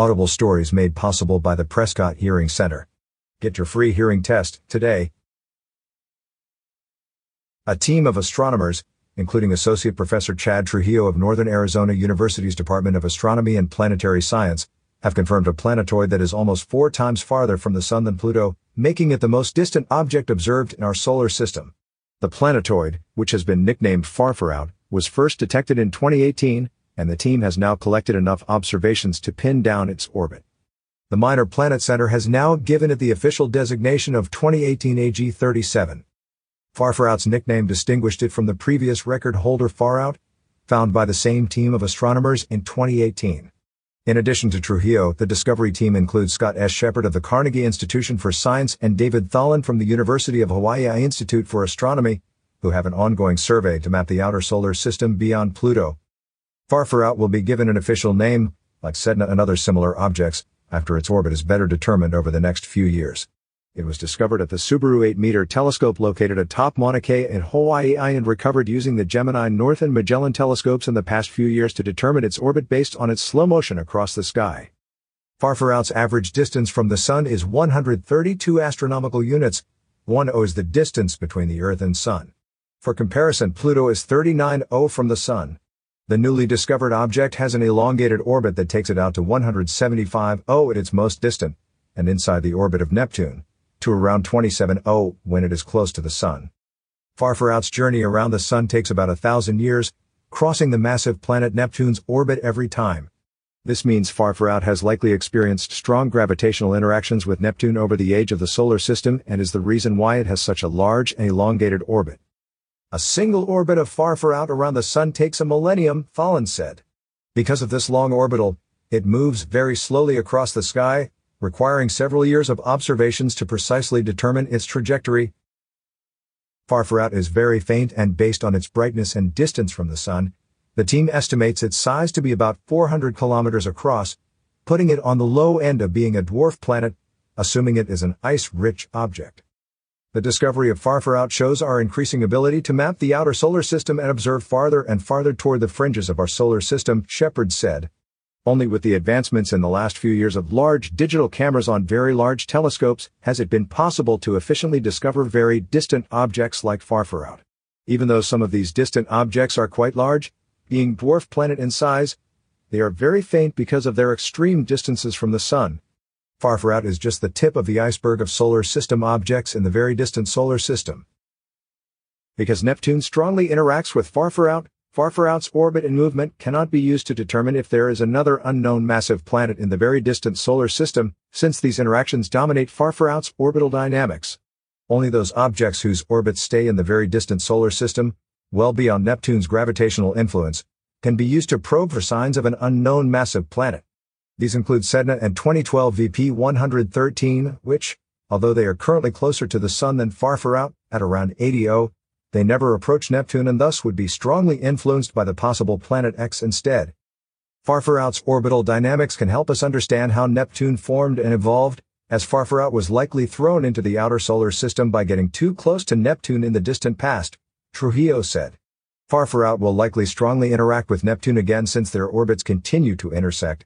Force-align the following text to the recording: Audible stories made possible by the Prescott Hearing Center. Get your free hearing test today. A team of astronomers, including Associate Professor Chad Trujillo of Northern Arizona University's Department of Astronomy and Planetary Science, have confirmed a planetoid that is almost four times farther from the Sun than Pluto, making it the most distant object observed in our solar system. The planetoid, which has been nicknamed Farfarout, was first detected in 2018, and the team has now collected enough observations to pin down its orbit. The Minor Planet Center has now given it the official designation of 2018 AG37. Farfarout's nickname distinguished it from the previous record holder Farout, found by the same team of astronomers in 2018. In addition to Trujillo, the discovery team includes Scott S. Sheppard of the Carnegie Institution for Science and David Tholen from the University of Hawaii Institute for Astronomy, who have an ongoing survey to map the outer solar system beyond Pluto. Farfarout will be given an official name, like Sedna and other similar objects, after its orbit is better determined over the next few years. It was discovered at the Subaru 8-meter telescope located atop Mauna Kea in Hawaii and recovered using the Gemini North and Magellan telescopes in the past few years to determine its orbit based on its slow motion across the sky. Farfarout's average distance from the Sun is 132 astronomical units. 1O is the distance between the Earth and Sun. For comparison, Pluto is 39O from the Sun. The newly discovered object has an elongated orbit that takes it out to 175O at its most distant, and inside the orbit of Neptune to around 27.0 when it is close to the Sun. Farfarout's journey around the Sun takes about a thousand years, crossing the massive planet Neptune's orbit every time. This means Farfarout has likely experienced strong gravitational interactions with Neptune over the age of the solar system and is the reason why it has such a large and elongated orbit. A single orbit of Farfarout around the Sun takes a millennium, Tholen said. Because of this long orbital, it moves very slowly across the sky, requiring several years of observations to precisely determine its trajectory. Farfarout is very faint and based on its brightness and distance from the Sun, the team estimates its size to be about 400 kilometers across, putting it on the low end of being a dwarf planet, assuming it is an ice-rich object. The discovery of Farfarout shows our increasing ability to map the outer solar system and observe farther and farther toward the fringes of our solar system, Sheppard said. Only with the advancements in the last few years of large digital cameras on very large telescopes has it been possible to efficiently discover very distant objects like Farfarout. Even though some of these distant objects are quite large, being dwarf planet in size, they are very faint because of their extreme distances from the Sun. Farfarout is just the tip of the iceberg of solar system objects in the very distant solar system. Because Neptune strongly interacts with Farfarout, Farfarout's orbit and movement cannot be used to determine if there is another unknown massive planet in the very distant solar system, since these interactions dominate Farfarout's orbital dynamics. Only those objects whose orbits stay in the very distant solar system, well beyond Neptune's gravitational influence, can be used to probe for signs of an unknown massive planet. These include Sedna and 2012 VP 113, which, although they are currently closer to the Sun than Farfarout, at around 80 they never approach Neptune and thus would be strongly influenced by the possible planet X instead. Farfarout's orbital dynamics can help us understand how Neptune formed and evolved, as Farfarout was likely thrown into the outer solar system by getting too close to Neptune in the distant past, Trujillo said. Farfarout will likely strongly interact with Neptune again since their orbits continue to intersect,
Audible 0.00 0.28
stories 0.28 0.72
made 0.72 0.94
possible 0.94 1.40
by 1.40 1.56
the 1.56 1.64
Prescott 1.64 2.18
Hearing 2.18 2.48
Center. 2.48 2.86
Get 3.40 3.58
your 3.58 3.64
free 3.64 3.90
hearing 3.90 4.22
test 4.22 4.60
today. 4.68 5.10
A 7.66 7.74
team 7.74 8.06
of 8.06 8.16
astronomers, 8.16 8.84
including 9.16 9.52
Associate 9.52 9.96
Professor 9.96 10.36
Chad 10.36 10.68
Trujillo 10.68 11.08
of 11.08 11.16
Northern 11.16 11.48
Arizona 11.48 11.94
University's 11.94 12.54
Department 12.54 12.94
of 12.94 13.04
Astronomy 13.04 13.56
and 13.56 13.72
Planetary 13.72 14.22
Science, 14.22 14.68
have 15.02 15.16
confirmed 15.16 15.48
a 15.48 15.52
planetoid 15.52 16.10
that 16.10 16.20
is 16.20 16.32
almost 16.32 16.70
four 16.70 16.92
times 16.92 17.20
farther 17.20 17.56
from 17.56 17.72
the 17.72 17.82
Sun 17.82 18.04
than 18.04 18.16
Pluto, 18.16 18.56
making 18.76 19.10
it 19.10 19.20
the 19.20 19.26
most 19.26 19.56
distant 19.56 19.88
object 19.90 20.30
observed 20.30 20.74
in 20.74 20.84
our 20.84 20.94
solar 20.94 21.28
system. 21.28 21.74
The 22.20 22.28
planetoid, 22.28 23.00
which 23.16 23.32
has 23.32 23.42
been 23.42 23.64
nicknamed 23.64 24.04
Farfarout, 24.04 24.70
was 24.92 25.08
first 25.08 25.40
detected 25.40 25.76
in 25.76 25.90
2018, 25.90 26.70
and 26.98 27.08
the 27.08 27.16
team 27.16 27.40
has 27.42 27.56
now 27.56 27.76
collected 27.76 28.16
enough 28.16 28.42
observations 28.48 29.20
to 29.20 29.32
pin 29.32 29.62
down 29.62 29.88
its 29.88 30.10
orbit. 30.12 30.44
The 31.10 31.16
Minor 31.16 31.46
Planet 31.46 31.80
Center 31.80 32.08
has 32.08 32.28
now 32.28 32.56
given 32.56 32.90
it 32.90 32.98
the 32.98 33.12
official 33.12 33.46
designation 33.46 34.14
of 34.14 34.30
2018 34.30 34.96
AG37. 34.96 36.02
Farfarout's 36.74 37.26
nickname 37.26 37.66
distinguished 37.66 38.22
it 38.22 38.32
from 38.32 38.46
the 38.46 38.54
previous 38.54 39.06
record 39.06 39.36
holder 39.36 39.68
Farout, 39.68 40.16
found 40.66 40.92
by 40.92 41.04
the 41.04 41.14
same 41.14 41.46
team 41.46 41.72
of 41.72 41.82
astronomers 41.82 42.44
in 42.50 42.62
2018. 42.62 43.52
In 44.04 44.16
addition 44.16 44.50
to 44.50 44.60
Trujillo, 44.60 45.12
the 45.12 45.26
discovery 45.26 45.70
team 45.70 45.94
includes 45.94 46.32
Scott 46.32 46.56
S. 46.56 46.72
Sheppard 46.72 47.06
of 47.06 47.12
the 47.12 47.20
Carnegie 47.20 47.64
Institution 47.64 48.18
for 48.18 48.32
Science 48.32 48.76
and 48.80 48.96
David 48.96 49.30
Tholen 49.30 49.64
from 49.64 49.78
the 49.78 49.86
University 49.86 50.40
of 50.40 50.50
Hawaii 50.50 51.04
Institute 51.04 51.46
for 51.46 51.62
Astronomy, 51.62 52.22
who 52.60 52.70
have 52.70 52.86
an 52.86 52.94
ongoing 52.94 53.36
survey 53.36 53.78
to 53.78 53.90
map 53.90 54.08
the 54.08 54.20
outer 54.20 54.40
solar 54.40 54.74
system 54.74 55.14
beyond 55.14 55.54
Pluto. 55.54 55.96
Farfarout 56.68 57.16
will 57.16 57.28
be 57.28 57.40
given 57.40 57.70
an 57.70 57.78
official 57.78 58.12
name, 58.12 58.52
like 58.82 58.92
Sedna 58.92 59.30
and 59.30 59.40
other 59.40 59.56
similar 59.56 59.98
objects, 59.98 60.44
after 60.70 60.98
its 60.98 61.08
orbit 61.08 61.32
is 61.32 61.42
better 61.42 61.66
determined 61.66 62.14
over 62.14 62.30
the 62.30 62.42
next 62.42 62.66
few 62.66 62.84
years. 62.84 63.26
It 63.74 63.86
was 63.86 63.96
discovered 63.96 64.42
at 64.42 64.50
the 64.50 64.56
Subaru 64.56 65.14
8-meter 65.14 65.46
telescope 65.46 65.98
located 65.98 66.36
atop 66.36 66.76
Mauna 66.76 67.00
Kea 67.00 67.26
in 67.26 67.40
Hawaii 67.40 67.96
and 67.96 68.26
recovered 68.26 68.68
using 68.68 68.96
the 68.96 69.06
Gemini 69.06 69.48
North 69.48 69.80
and 69.80 69.94
Magellan 69.94 70.34
telescopes 70.34 70.86
in 70.86 70.92
the 70.92 71.02
past 71.02 71.30
few 71.30 71.46
years 71.46 71.72
to 71.72 71.82
determine 71.82 72.22
its 72.22 72.36
orbit 72.36 72.68
based 72.68 72.94
on 72.96 73.08
its 73.08 73.22
slow 73.22 73.46
motion 73.46 73.78
across 73.78 74.14
the 74.14 74.22
sky. 74.22 74.70
Farfarout's 75.40 75.92
average 75.92 76.32
distance 76.32 76.68
from 76.68 76.88
the 76.88 76.98
Sun 76.98 77.26
is 77.26 77.46
132 77.46 78.60
astronomical 78.60 79.22
units. 79.22 79.64
1O 80.06 80.44
is 80.44 80.52
the 80.52 80.62
distance 80.64 81.16
between 81.16 81.48
the 81.48 81.62
Earth 81.62 81.80
and 81.80 81.96
Sun. 81.96 82.34
For 82.78 82.92
comparison, 82.92 83.52
Pluto 83.52 83.88
is 83.88 84.04
39O 84.04 84.90
from 84.90 85.08
the 85.08 85.16
Sun. 85.16 85.58
The 86.08 86.16
newly 86.16 86.46
discovered 86.46 86.94
object 86.94 87.34
has 87.34 87.54
an 87.54 87.60
elongated 87.60 88.22
orbit 88.24 88.56
that 88.56 88.70
takes 88.70 88.88
it 88.88 88.96
out 88.96 89.12
to 89.12 89.22
175O 89.22 90.70
at 90.70 90.76
its 90.78 90.90
most 90.90 91.20
distant, 91.20 91.54
and 91.94 92.08
inside 92.08 92.42
the 92.42 92.54
orbit 92.54 92.80
of 92.80 92.90
Neptune 92.90 93.44
to 93.80 93.92
around 93.92 94.24
27.0 94.24 95.16
when 95.24 95.44
it 95.44 95.52
is 95.52 95.62
close 95.62 95.92
to 95.92 96.00
the 96.00 96.08
Sun. 96.08 96.48
Farfarout's 97.18 97.68
journey 97.68 98.00
around 98.00 98.30
the 98.30 98.38
Sun 98.38 98.68
takes 98.68 98.90
about 98.90 99.10
a 99.10 99.16
thousand 99.16 99.60
years, 99.60 99.92
crossing 100.30 100.70
the 100.70 100.78
massive 100.78 101.20
planet 101.20 101.54
Neptune's 101.54 102.00
orbit 102.06 102.38
every 102.38 102.68
time. 102.68 103.10
This 103.66 103.84
means 103.84 104.10
Farfarout 104.10 104.62
has 104.62 104.82
likely 104.82 105.12
experienced 105.12 105.72
strong 105.72 106.08
gravitational 106.08 106.72
interactions 106.72 107.26
with 107.26 107.42
Neptune 107.42 107.76
over 107.76 107.98
the 107.98 108.14
age 108.14 108.32
of 108.32 108.38
the 108.38 108.46
solar 108.46 108.78
system 108.78 109.20
and 109.26 109.42
is 109.42 109.52
the 109.52 109.60
reason 109.60 109.98
why 109.98 110.16
it 110.16 110.26
has 110.26 110.40
such 110.40 110.62
a 110.62 110.68
large 110.68 111.14
and 111.18 111.28
elongated 111.28 111.82
orbit. 111.86 112.18
A 112.90 112.98
single 112.98 113.44
orbit 113.44 113.76
of 113.76 113.94
Farfarout 113.94 114.48
around 114.48 114.72
the 114.72 114.82
Sun 114.82 115.12
takes 115.12 115.42
a 115.42 115.44
millennium, 115.44 116.08
Tholen 116.16 116.48
said. 116.48 116.80
Because 117.34 117.60
of 117.60 117.68
this 117.68 117.90
long 117.90 118.14
orbital, 118.14 118.56
it 118.90 119.04
moves 119.04 119.42
very 119.42 119.76
slowly 119.76 120.16
across 120.16 120.54
the 120.54 120.62
sky, 120.62 121.10
requiring 121.38 121.90
several 121.90 122.24
years 122.24 122.48
of 122.48 122.60
observations 122.60 123.34
to 123.34 123.44
precisely 123.44 124.02
determine 124.02 124.46
its 124.50 124.64
trajectory. 124.64 125.34
Farfarout 126.66 127.12
is 127.12 127.28
very 127.28 127.60
faint 127.60 127.92
and 127.94 128.16
based 128.16 128.42
on 128.42 128.54
its 128.54 128.68
brightness 128.68 129.14
and 129.14 129.34
distance 129.34 129.70
from 129.70 129.88
the 129.88 129.96
Sun, 129.98 130.32
the 130.74 130.82
team 130.82 131.10
estimates 131.12 131.62
its 131.62 131.76
size 131.76 132.10
to 132.12 132.22
be 132.22 132.32
about 132.32 132.58
400 132.66 133.14
kilometers 133.14 133.66
across, 133.66 134.16
putting 134.64 134.88
it 134.88 135.00
on 135.00 135.18
the 135.18 135.26
low 135.26 135.58
end 135.58 135.82
of 135.82 135.92
being 135.92 136.16
a 136.16 136.22
dwarf 136.22 136.58
planet, 136.58 136.94
assuming 137.36 137.76
it 137.76 137.90
is 137.90 138.02
an 138.02 138.16
ice-rich 138.22 138.88
object. 138.94 139.42
The 140.18 140.22
discovery 140.22 140.68
of 140.68 140.80
Farfarout 140.80 141.30
shows 141.30 141.62
our 141.62 141.80
increasing 141.80 142.24
ability 142.24 142.60
to 142.62 142.72
map 142.72 142.98
the 142.98 143.14
outer 143.14 143.32
solar 143.32 143.62
system 143.62 144.00
and 144.00 144.10
observe 144.10 144.42
farther 144.42 144.82
and 144.82 145.00
farther 145.00 145.32
toward 145.32 145.60
the 145.60 145.68
fringes 145.68 146.10
of 146.10 146.18
our 146.18 146.26
solar 146.26 146.60
system, 146.60 147.04
Sheppard 147.06 147.52
said. 147.52 147.88
Only 148.44 148.66
with 148.66 148.82
the 148.82 148.94
advancements 148.94 149.52
in 149.52 149.60
the 149.60 149.68
last 149.68 149.96
few 149.96 150.10
years 150.10 150.34
of 150.34 150.52
large 150.52 150.96
digital 150.96 151.28
cameras 151.28 151.68
on 151.68 151.84
very 151.84 152.14
large 152.14 152.48
telescopes 152.48 153.10
has 153.20 153.38
it 153.38 153.48
been 153.48 153.66
possible 153.66 154.18
to 154.18 154.34
efficiently 154.34 154.80
discover 154.80 155.22
very 155.22 155.60
distant 155.60 156.04
objects 156.10 156.64
like 156.64 156.80
Farfarout. 156.80 157.38
Even 157.86 158.08
though 158.08 158.20
some 158.20 158.42
of 158.42 158.50
these 158.50 158.72
distant 158.72 159.06
objects 159.08 159.56
are 159.56 159.68
quite 159.68 159.94
large, 159.94 160.32
being 160.68 160.96
dwarf 160.96 161.30
planet 161.30 161.60
in 161.60 161.70
size, 161.70 162.16
they 162.70 162.80
are 162.80 162.90
very 162.90 163.22
faint 163.22 163.54
because 163.54 163.86
of 163.86 163.94
their 163.94 164.12
extreme 164.12 164.64
distances 164.64 165.14
from 165.14 165.30
the 165.30 165.38
Sun. 165.38 165.80
Farfarout 166.40 166.84
is 166.84 167.00
just 167.00 167.20
the 167.20 167.28
tip 167.28 167.56
of 167.56 167.66
the 167.66 167.80
iceberg 167.80 168.20
of 168.20 168.30
solar 168.30 168.62
system 168.62 169.02
objects 169.02 169.56
in 169.56 169.64
the 169.64 169.70
very 169.70 169.96
distant 169.96 170.28
solar 170.28 170.58
system. 170.58 171.04
Because 172.36 172.62
Neptune 172.62 173.02
strongly 173.02 173.48
interacts 173.48 173.92
with 173.92 174.12
Farfarout, 174.12 174.66
Farfarout's 174.96 175.50
orbit 175.52 175.84
and 175.84 175.96
movement 175.96 176.38
cannot 176.38 176.70
be 176.70 176.80
used 176.80 177.08
to 177.08 177.14
determine 177.14 177.56
if 177.56 177.68
there 177.68 177.90
is 177.90 178.00
another 178.00 178.40
unknown 178.44 178.86
massive 178.86 179.24
planet 179.24 179.58
in 179.58 179.68
the 179.68 179.76
very 179.76 180.00
distant 180.00 180.38
solar 180.38 180.68
system, 180.68 181.16
since 181.32 181.60
these 181.60 181.80
interactions 181.80 182.28
dominate 182.28 182.68
Farfarout's 182.68 183.34
orbital 183.36 183.68
dynamics. 183.68 184.38
Only 184.88 185.10
those 185.10 185.32
objects 185.32 185.80
whose 185.80 186.04
orbits 186.08 186.40
stay 186.40 186.68
in 186.68 186.76
the 186.76 186.84
very 186.84 187.08
distant 187.08 187.42
solar 187.42 187.72
system, 187.72 188.14
well 188.52 188.72
beyond 188.72 189.04
Neptune's 189.04 189.48
gravitational 189.48 190.14
influence, 190.14 190.64
can 191.02 191.16
be 191.16 191.26
used 191.26 191.48
to 191.48 191.58
probe 191.58 191.90
for 191.90 192.00
signs 192.00 192.36
of 192.36 192.46
an 192.46 192.54
unknown 192.60 193.10
massive 193.10 193.50
planet. 193.50 193.82
These 194.38 194.54
include 194.54 194.82
Sedna 194.82 195.20
and 195.20 195.36
2012 195.36 195.94
VP 195.94 196.30
113, 196.30 197.58
which, 197.62 197.98
although 198.30 198.54
they 198.54 198.66
are 198.66 198.74
currently 198.74 199.10
closer 199.10 199.48
to 199.48 199.58
the 199.58 199.68
Sun 199.68 199.96
than 199.96 200.12
Farfarout, 200.12 200.74
at 200.92 201.02
around 201.02 201.34
80 201.40 201.88
they 202.32 202.44
never 202.44 202.74
approach 202.74 203.10
Neptune 203.10 203.48
and 203.48 203.60
thus 203.60 203.84
would 203.84 203.96
be 203.96 204.06
strongly 204.06 204.56
influenced 204.58 205.14
by 205.14 205.24
the 205.24 205.34
possible 205.34 205.78
planet 205.78 206.14
X 206.18 206.42
instead. 206.42 206.92
Farfarout's 207.66 208.22
orbital 208.26 208.62
dynamics 208.62 209.16
can 209.16 209.28
help 209.28 209.50
us 209.50 209.62
understand 209.62 210.12
how 210.12 210.26
Neptune 210.26 210.76
formed 210.76 211.18
and 211.18 211.32
evolved, 211.32 211.82
as 212.08 212.24
Farfarout 212.24 212.72
was 212.72 212.90
likely 212.90 213.26
thrown 213.26 213.64
into 213.64 213.82
the 213.82 213.98
outer 213.98 214.18
solar 214.18 214.50
system 214.50 214.90
by 214.90 215.04
getting 215.04 215.30
too 215.30 215.54
close 215.54 215.84
to 215.86 215.96
Neptune 215.96 216.44
in 216.44 216.52
the 216.52 216.60
distant 216.60 216.96
past, 216.96 217.36
Trujillo 217.72 218.22
said. 218.22 218.56
Farfarout 219.10 219.58
will 219.58 219.74
likely 219.74 220.06
strongly 220.06 220.52
interact 220.52 220.90
with 220.90 221.02
Neptune 221.02 221.38
again 221.38 221.66
since 221.66 221.90
their 221.90 222.06
orbits 222.06 222.42
continue 222.42 222.94
to 222.96 223.10
intersect, 223.10 223.64